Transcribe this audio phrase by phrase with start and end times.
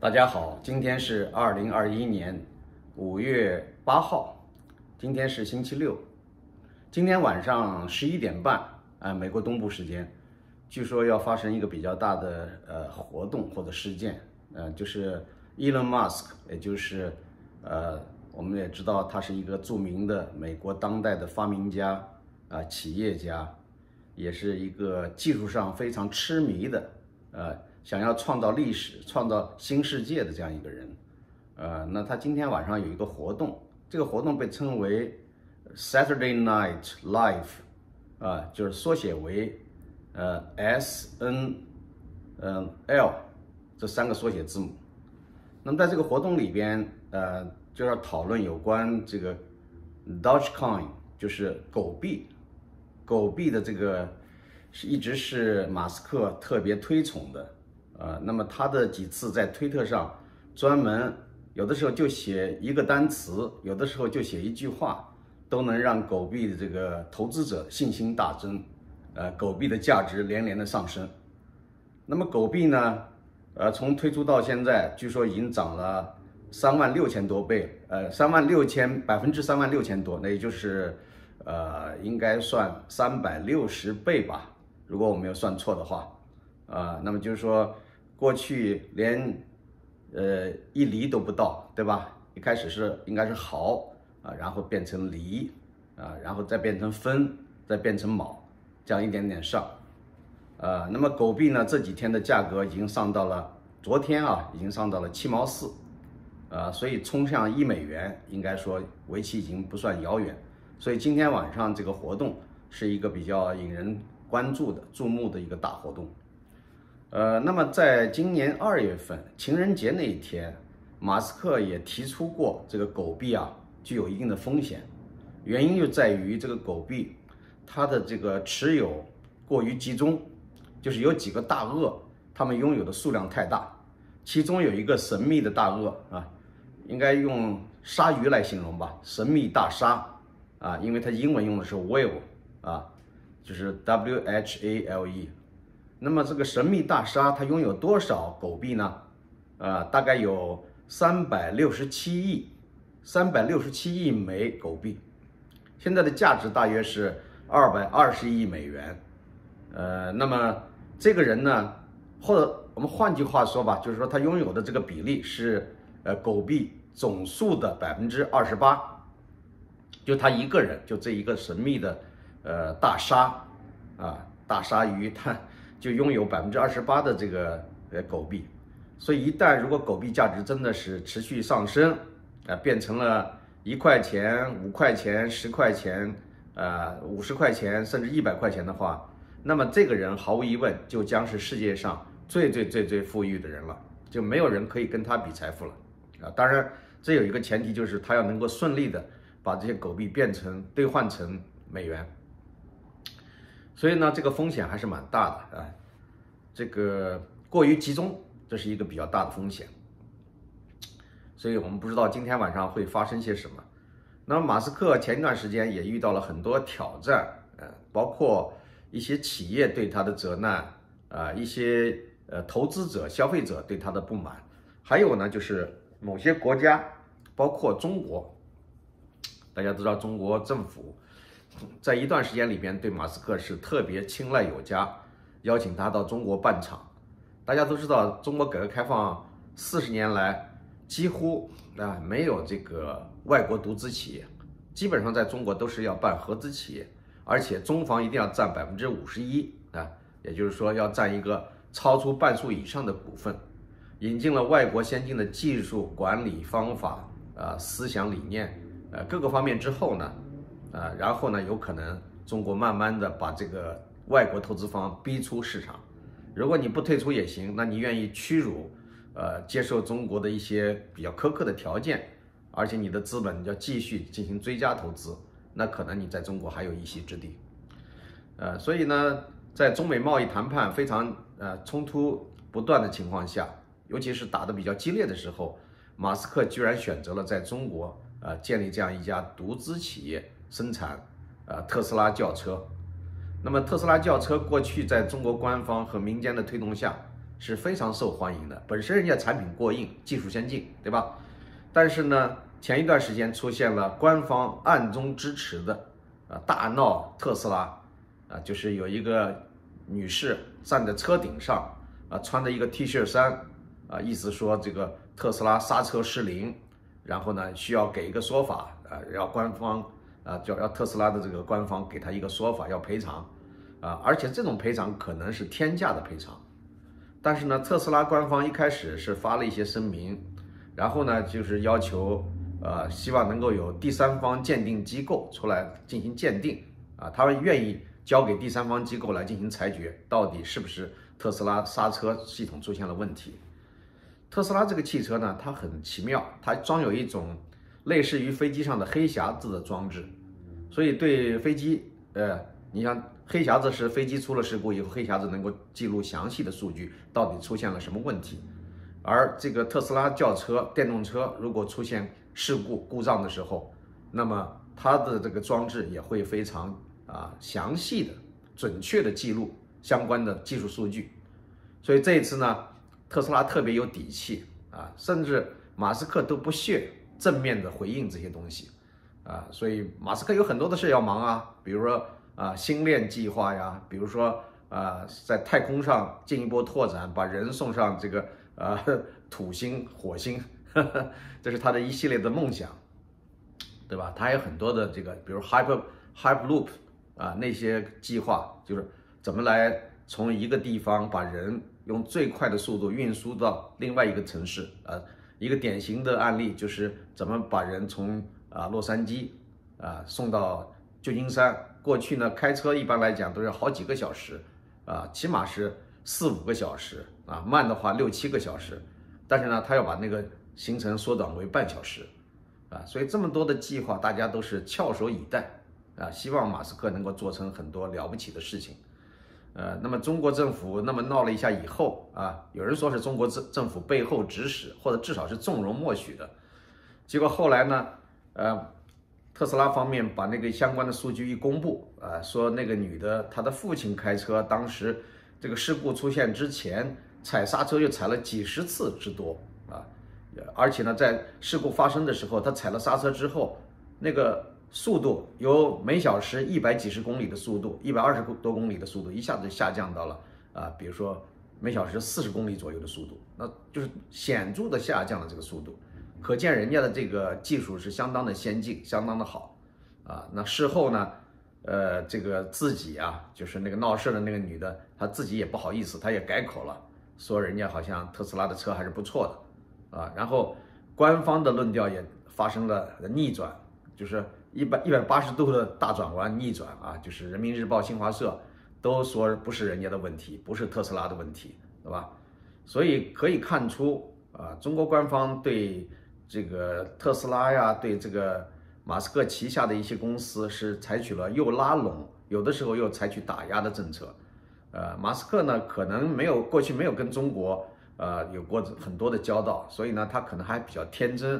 [0.00, 2.40] 大家好，今天是二零二一年
[2.94, 4.46] 五月八号，
[4.96, 5.98] 今天是星期六。
[6.88, 8.62] 今天晚上十一点半，
[9.00, 10.08] 啊，美国东部时间，
[10.70, 14.20] 据说要发生一个比较大的呃活动或者事件，
[14.54, 15.20] 呃，就是
[15.56, 17.12] Elon Musk，也就是
[17.64, 22.08] 呃，我们也知道他是一个著名的美国当代的发明家
[22.48, 23.52] 啊，企业家，
[24.14, 26.88] 也是一个技术上非常痴迷的，
[27.32, 27.67] 呃。
[27.84, 30.88] 想要创造历史、创造新世界的这样一个人，
[31.56, 33.58] 呃，那他今天晚上有一个活动，
[33.88, 35.18] 这个活动被称为
[35.74, 37.46] Saturday Night Live，
[38.18, 39.58] 啊，就是缩写为
[40.12, 41.56] 呃 S N
[42.40, 43.12] 嗯 L
[43.78, 44.76] 这三个缩写字母。
[45.62, 49.36] 那么在这个活动里边，呃，就要讨论有关这个
[50.22, 50.86] Dogecoin，
[51.18, 52.26] 就是狗币，
[53.04, 54.08] 狗币的这个
[54.72, 57.54] 是一直是马斯克特别推崇的。
[57.98, 60.14] 呃，那么他的几次在推特上
[60.54, 61.12] 专门
[61.54, 65.12] 有的时候就写一个单词，有的时候就写一句话，
[65.48, 68.62] 都能让狗币的这个投资者信心大增，
[69.14, 71.08] 呃，狗币的价值连连的上升。
[72.06, 73.02] 那么狗币呢，
[73.54, 76.08] 呃，从推出到现在，据说已经涨了
[76.52, 80.96] 三万六千多倍，呃，三万六千百分之三万六千多，那也就是
[81.44, 84.48] 呃，应该算三百六十倍吧，
[84.86, 86.08] 如果我没有算错的话，
[86.68, 87.74] 啊，那么就是说。
[88.18, 89.40] 过去连，
[90.12, 92.16] 呃一厘都不到，对吧？
[92.34, 95.52] 一开始是应该是毫啊，然后变成厘
[95.96, 98.44] 啊，然后再变成分，再变成卯，
[98.84, 99.64] 这样一点点上，
[100.56, 105.70] 呃，那么狗币呢这几天的价格已经上到了，昨天啊已经上到了七毛四，
[106.48, 110.36] 呃，所以冲向一美元，应该说为期已经不算遥远，
[110.80, 112.36] 所以今天晚上这个活动
[112.68, 113.96] 是一个比较引人
[114.28, 116.08] 关注的、注目的一个大活动。
[117.10, 120.54] 呃，那么在今年二月份情人节那一天，
[120.98, 123.50] 马斯克也提出过这个狗币啊
[123.82, 124.86] 具有一定的风险，
[125.44, 127.16] 原因就在于这个狗币
[127.66, 129.02] 它的这个持有
[129.46, 130.20] 过于集中，
[130.82, 131.98] 就是有几个大鳄，
[132.34, 133.74] 他们拥有的数量太大，
[134.22, 136.28] 其中有一个神秘的大鳄啊，
[136.88, 140.04] 应该用鲨鱼来形容吧，神秘大鲨
[140.58, 142.20] 啊，因为它英文用的是 whale
[142.60, 142.84] 啊，
[143.42, 145.26] 就是 W H A L E。
[146.00, 148.94] 那么这个神秘大鲨它拥有多少狗币呢？
[149.58, 152.48] 呃，大概有三百六十七亿，
[153.02, 155.00] 三百六十七亿枚狗币，
[155.76, 159.02] 现在的价值大约是二百二十亿美元。
[159.74, 160.62] 呃，那么
[161.00, 161.74] 这个人呢，
[162.22, 168.80] 或者我们换句话说吧，就是说他拥有的这个比例是呃狗币总数的百分之二十八，
[170.04, 172.00] 就他一个人，就这一个神秘的
[172.44, 173.34] 呃大鲨
[173.96, 175.36] 啊大鲨鱼，他。
[175.80, 178.44] 就拥有百分之二十八的这个呃狗币，
[178.98, 181.96] 所以一旦如果狗币价值真的是持续上升，
[182.46, 186.12] 啊变成了一块钱、五块钱、十块钱，
[186.54, 189.08] 呃五十块钱甚至一百块钱的话，
[189.42, 193.78] 那么这个人毫无疑问就将是世界上最最最最富裕的人了，
[194.10, 195.72] 就没有人可以跟他比财富了，
[196.22, 196.68] 啊当然
[197.00, 199.04] 这有一个前提就是他要能够顺利的
[199.42, 201.40] 把这些狗币变成兑换成
[201.70, 202.04] 美元。
[203.78, 205.64] 所以呢，这个风险还是蛮大的啊，
[206.52, 209.68] 这个过于集中，这是一个比较大的风险。
[211.36, 213.62] 所以我们不知道今天晚上会发生些什么。
[214.24, 217.24] 那么马斯克前一段时间也遇到了很多挑战，
[217.56, 218.52] 呃，包括
[218.90, 220.74] 一些企业对他的责难，
[221.08, 221.96] 啊，一些
[222.26, 224.42] 呃投资者、消费者对他的不满，
[224.82, 226.84] 还有呢，就是某些国家，
[227.36, 228.36] 包括中国，
[229.54, 230.98] 大家都知道中国政府。
[231.80, 234.88] 在一段时间里边，对马斯克是特别青睐有加，
[235.42, 236.80] 邀请他到中国办厂。
[237.44, 239.24] 大家都知道，中国改革开放
[239.54, 240.50] 四十年来，
[240.86, 244.26] 几乎啊没有这个外国独资企业，
[244.74, 246.86] 基本上在中国都是要办合资企业，
[247.24, 249.88] 而且中方一定要占百分之五十一啊，
[250.22, 253.34] 也就是说要占一个超出半数以上的股份。
[254.00, 258.60] 引进了外国先进的技术、管理方法啊、思想理念
[258.92, 260.12] 呃各个方面之后呢？
[260.72, 265.80] 啊，然后呢，有可能中国慢慢的把这个外国投资方逼出市场。
[266.34, 268.70] 如果你不退出也行，那你愿意屈辱，
[269.14, 272.08] 呃，接受中国的一些比较苛刻的条件，
[272.50, 275.16] 而且你的资本要继续进行追加投资，
[275.54, 277.36] 那可能你在中国还有一席之地。
[278.36, 283.48] 呃，所以呢，在中美贸易谈判非常呃冲突不断的情况下，
[283.88, 285.58] 尤其是打得比较激烈的时候，
[285.96, 290.30] 马斯克居然选择了在中国呃建立这样一家独资企业。
[290.50, 290.98] 生产，
[291.46, 292.62] 呃，特斯拉轿车。
[293.42, 296.96] 那么特斯拉轿车过去在中国官方和民间的推动下，
[297.38, 301.16] 是非常受欢迎的，本身人家产品过硬，技术先进，对吧？
[301.72, 305.72] 但是呢，前一段时间出现了官方暗中支持的，
[306.28, 307.80] 啊，大闹特斯拉，
[308.28, 309.40] 啊，就是有一个
[309.86, 311.72] 女士站在车顶上，
[312.08, 313.40] 啊，穿着一个 T 恤衫，
[313.86, 316.52] 啊，意思说这个特斯拉刹车失灵，
[317.04, 319.84] 然后呢需要给一个说法，啊，要官方，
[320.28, 323.26] 啊，叫要特斯拉的这个官方给他一个说法，要赔偿，
[323.80, 326.38] 啊，而且这种赔偿可能是天价的赔偿，
[327.22, 330.22] 但是呢，特斯拉官方一开始是发了一些声明。
[330.76, 332.24] 然后呢，就是要求，
[332.62, 336.62] 呃，希望能够有第三方鉴定机构出来进行鉴定，
[336.94, 343.36] 啊，他们愿意交给第三方机构来进行裁决，到底是不是特斯拉刹车系统出现了问题。
[344.30, 347.36] 特斯拉这个汽车呢，它很奇妙，它装有一种
[347.82, 350.08] 类似于飞机上的黑匣子的装置，
[350.70, 352.38] 所以对飞机，呃，
[352.72, 358.40] 你像黑匣子是飞机出了事故以后，黑匣子能够记录详细的数据，到底出现了什么问题。
[359.02, 363.72] 而这个特斯拉轿车、电动车如果出现事故故障的时候，
[364.10, 368.12] 那么它的这个装置也会非常啊详细的、
[368.54, 371.10] 准确的记录相关的技术数据。
[371.82, 372.64] 所以这一次呢，
[373.08, 378.68] 特斯拉特别有底气啊，甚至马斯克都不屑正面的回应这些东西
[379.28, 379.46] 啊。
[379.52, 382.04] 所以马斯克有很多的事要忙啊，比如说
[382.34, 388.26] 啊星链计划呀，比如说啊在太空上进一步拓展，把人送上这个。
[388.58, 388.84] 啊，
[389.30, 390.42] 土星、火星，
[391.40, 392.68] 这是他的一系列的梦想，
[393.86, 394.12] 对吧？
[394.16, 395.80] 他有很多的这个，比如 Hyper
[396.16, 396.66] Hyperloop
[397.16, 398.84] 啊，那些计划就是
[399.22, 405.00] 怎么来从一个地方把人用最快的速度运输到另外一个城市啊。
[405.38, 408.20] 一个典型的案例就是怎么把人从
[408.58, 409.28] 啊洛杉矶
[409.80, 411.56] 啊送到旧金山。
[411.82, 414.42] 过去呢，开车一般来讲都是好几个小时
[414.84, 415.76] 啊，起码是。
[416.10, 418.82] 四五个小时啊，慢的话六七个小时，
[419.26, 420.24] 但是呢，他要把那个
[420.56, 422.08] 行程缩短为半小时，
[422.70, 425.50] 啊，所以这么多的计划，大家都是翘首以待
[425.98, 428.74] 啊，希望马斯克能够做成很多了不起的事情，
[429.52, 436.30] 呃，那么中国政府那么闹了一下以后啊，有人说是中国政政府背后指使，或者至少是纵容默许的，
[437.06, 437.86] 结果后来呢，
[438.38, 438.72] 呃，
[439.34, 445.02] 特斯拉方面把那个相关的数据一公布啊，说那个女的她的父亲开车当时。
[445.40, 449.38] 这个事故出现之前，踩刹车就踩了几十次之多
[449.70, 449.86] 啊，
[450.52, 453.56] 而且呢，在事故发生的时候，他踩了刹车之后，
[454.00, 460.18] 那个速度由每小时一百几十公里的速度，一百二十多公里的速度，一下子下降到了
[460.52, 461.24] 啊，比如说
[461.60, 465.78] 每小时四十公里左右的速度，那就是显著的下降了这个速度，
[466.20, 469.56] 可见人家的这个技术是相当的先进，相当的好
[470.04, 470.26] 啊。
[470.32, 471.10] 那事后呢？
[471.64, 476.80] 呃，这个自己啊，就是那个闹事的那个女的，她自己也不好意思，她也改口了，
[477.18, 479.42] 说人家好像特斯拉的车还是不错
[479.90, 480.56] 的，啊，然后
[480.94, 483.54] 官方的论调也发生了逆转，
[483.94, 488.40] 就是一百一百八十度的大转弯逆转啊，就是人民日报、新华社
[488.80, 492.08] 都说不是人家的问题，不是特斯拉的问题，对吧？
[492.64, 495.86] 所以可以看出啊，中国官方对
[496.28, 498.46] 这个特斯拉呀，对这个。
[498.84, 504.14] 马斯克旗下的一些公司是采取了又拉拢，有的时候又采取打压的政策。
[504.70, 507.66] 呃，马斯克呢可能没有过去没有跟中国
[507.98, 511.36] 呃有过很多的交道，所以呢他可能还比较天真。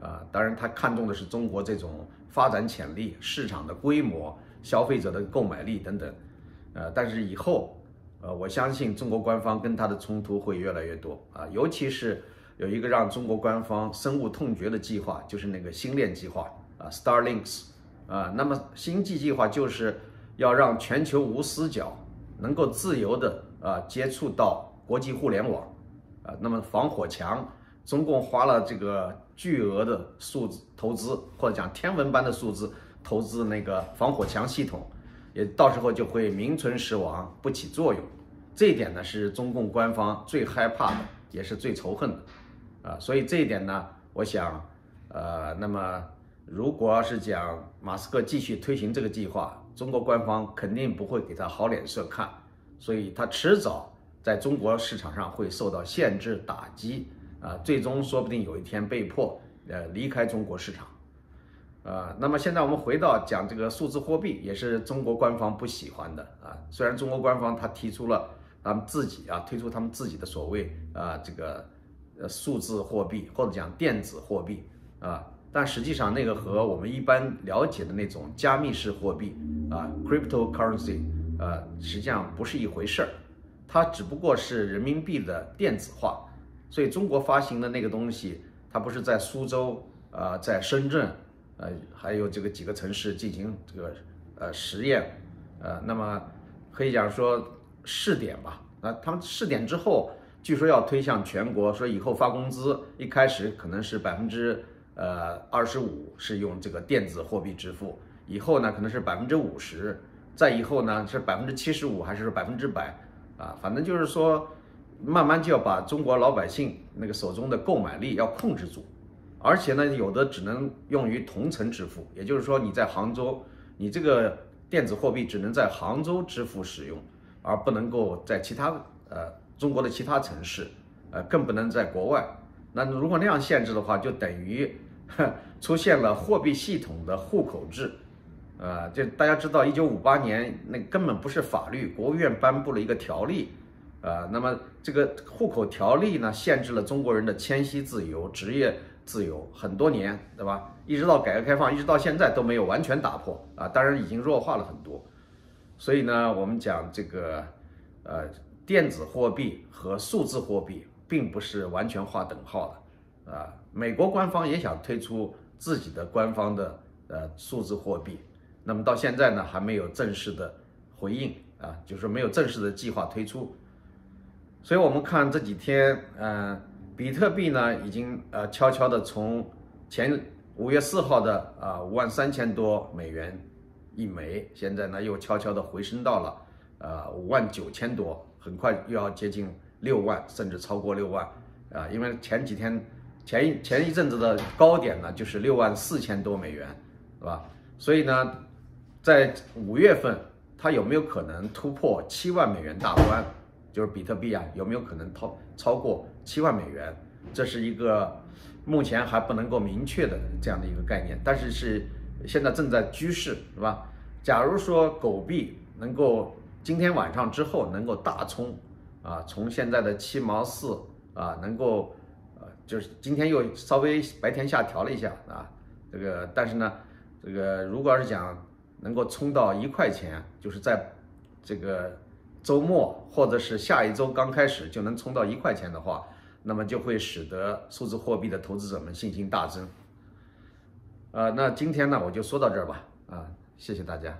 [0.00, 6.14] 啊，当然他看重的是中国这种发展潜力、市场的规模、消费者的购买力等等。
[6.74, 7.76] 呃，但是以后，
[8.20, 12.22] 呃，我相信中国官方跟他的冲突会越来越多啊，尤其是
[12.56, 16.48] 有一个让中国官方深恶痛绝的计划，就是那个星链计划。
[16.76, 17.66] 啊，Starlinks，
[18.06, 20.00] 啊，那么星际计划就是
[20.36, 21.96] 要让全球无死角，
[22.38, 25.62] 能够自由的啊接触到国际互联网，
[26.24, 27.48] 啊，那么防火墙，
[27.86, 32.70] 中共花了这个巨额的数字投资，或者讲天文般的数字
[33.02, 34.84] 投资那个防火墙系统，
[35.32, 38.02] 也到时候就会名存实亡，不起作用。
[38.54, 40.98] 这一点呢是中共官方最害怕的，
[41.30, 42.18] 也是最仇恨的，
[42.84, 44.64] 啊，所以这一点呢，我想，
[45.08, 46.04] 呃，那么。
[46.46, 52.28] 如果要是讲马斯克继续推行这个计划，中国官方肯定不会给他好脸色看，
[52.78, 53.90] 所以他迟早
[54.22, 57.08] 在中国市场上会受到限制打击
[57.40, 60.86] 啊，最终说不定有一天被迫呃离开中国市场，
[61.82, 68.28] 呃，那么现在我们回到讲这个数字货币，也是中国官方不喜欢的啊，虽然中国官方他提出了
[68.62, 71.66] 他们自己啊推出他们自己的所谓啊这个
[72.20, 74.64] 呃数字货币或者讲电子货币
[75.00, 75.24] 啊。
[75.52, 79.36] 但实际上，那个和我们一般了解的那种加密式货币
[79.70, 81.00] 啊，cryptocurrency，
[81.38, 83.08] 呃，实际上不是一回事儿。
[83.68, 86.28] 它只不过是人民币的电子化，
[86.68, 89.80] 所以中国发行的那个东西，它不是在苏州
[90.10, 91.08] 啊，在深圳，
[91.56, 93.94] 呃，还有这个几个城市进行这个
[94.34, 95.20] 呃实验，
[95.60, 96.20] 呃，那么
[96.72, 97.46] 可以讲说
[97.84, 98.60] 试点吧。
[98.80, 100.10] 那他们试点之后，
[100.44, 104.62] 据说要推向全国，说以后发工资一开始可能是百分之
[104.94, 109.98] 呃二十五是用这个电子货币支付，以后呢可能是百分之五十，
[110.36, 112.94] 再以后呢是百分之七十五还是百分之百
[113.38, 113.56] 啊？
[113.62, 114.46] 反正就是说，
[115.02, 118.84] 慢慢就要把中国老百姓那个手中的购买力要控制住，
[119.38, 123.42] 而且呢有的只能用于同城支付，也就是说你在杭州，
[123.78, 124.36] 你这个
[124.68, 126.98] 电子货币只能在杭州支付使用。
[127.46, 128.70] 而不能够在其他
[129.10, 130.66] 呃中国的其他城市，
[131.10, 132.26] 呃更不能在国外。
[132.72, 134.76] 那如果那样限制的话，就等于
[135.60, 137.92] 出现了货币系统的户口制。
[138.56, 143.50] 呃，就大家知道，一九五八年那根本不是法律，国务院颁布了一个条例。
[144.00, 150.70] 呃，那么这个户口条例呢，限制了中国人的迁徙自由、职业自由很多年，对吧？
[150.86, 155.04] 一直到改革开放，一直到现在都没有完全打破啊，当然已经弱化了很多。
[155.76, 157.44] 所以呢，我们讲这个，
[158.04, 158.24] 呃，
[158.66, 162.74] 电子货币和数字货币并不是完全划等号
[163.26, 166.78] 的，啊，美国官方也想推出自己的官方的
[167.08, 168.18] 呃数字货币，
[168.62, 170.54] 那么到现在呢还没有正式的
[170.96, 173.54] 回应啊，就是没有正式的计划推出。
[174.62, 176.60] 所以我们看这几天，嗯，
[176.96, 179.46] 比特币呢已经呃悄悄的从
[179.90, 180.18] 前
[180.56, 183.38] 五月四号的啊五万三千多美元。
[183.96, 186.36] 一枚，现在呢又悄悄地回升到了，
[186.78, 189.48] 呃五万九千多，很快又要接近
[189.80, 191.26] 六万，甚至超过六万，
[191.72, 192.84] 啊，因为前几天
[193.24, 196.68] 前一前一阵子的高点呢就是六万四千多美元，
[197.18, 197.42] 是吧？
[197.78, 198.36] 所以呢，
[199.00, 200.18] 在五月份
[200.58, 203.24] 它有没有可能突破七万美元大关？
[203.72, 206.94] 就是比特币啊有没有可能超超过七万美元？
[207.32, 208.14] 这是一个
[208.66, 211.86] 目前还不能够明确的这样的一个概念，但是是。
[212.26, 213.86] 现在正在居势，是吧？
[214.22, 216.34] 假如说狗币能够
[216.64, 218.56] 今天晚上之后能够大冲，
[219.02, 220.80] 啊，从现在的七毛四
[221.12, 221.94] 啊，能够，
[222.40, 225.46] 呃，就是今天又稍微白天下调了一下啊，
[225.92, 226.72] 这个，但是呢，
[227.22, 228.42] 这个如果要是讲
[228.80, 230.90] 能够冲到一块钱，就是在
[231.42, 231.94] 这个
[232.42, 236.02] 周末或者是下一周刚开始就能冲到一块钱的话，
[236.42, 239.68] 那么就会使得数字货币的投资者们信心大增。
[241.12, 242.82] 呃，那今天呢，我就说到这儿吧。
[243.10, 243.26] 啊，
[243.58, 244.18] 谢谢大家。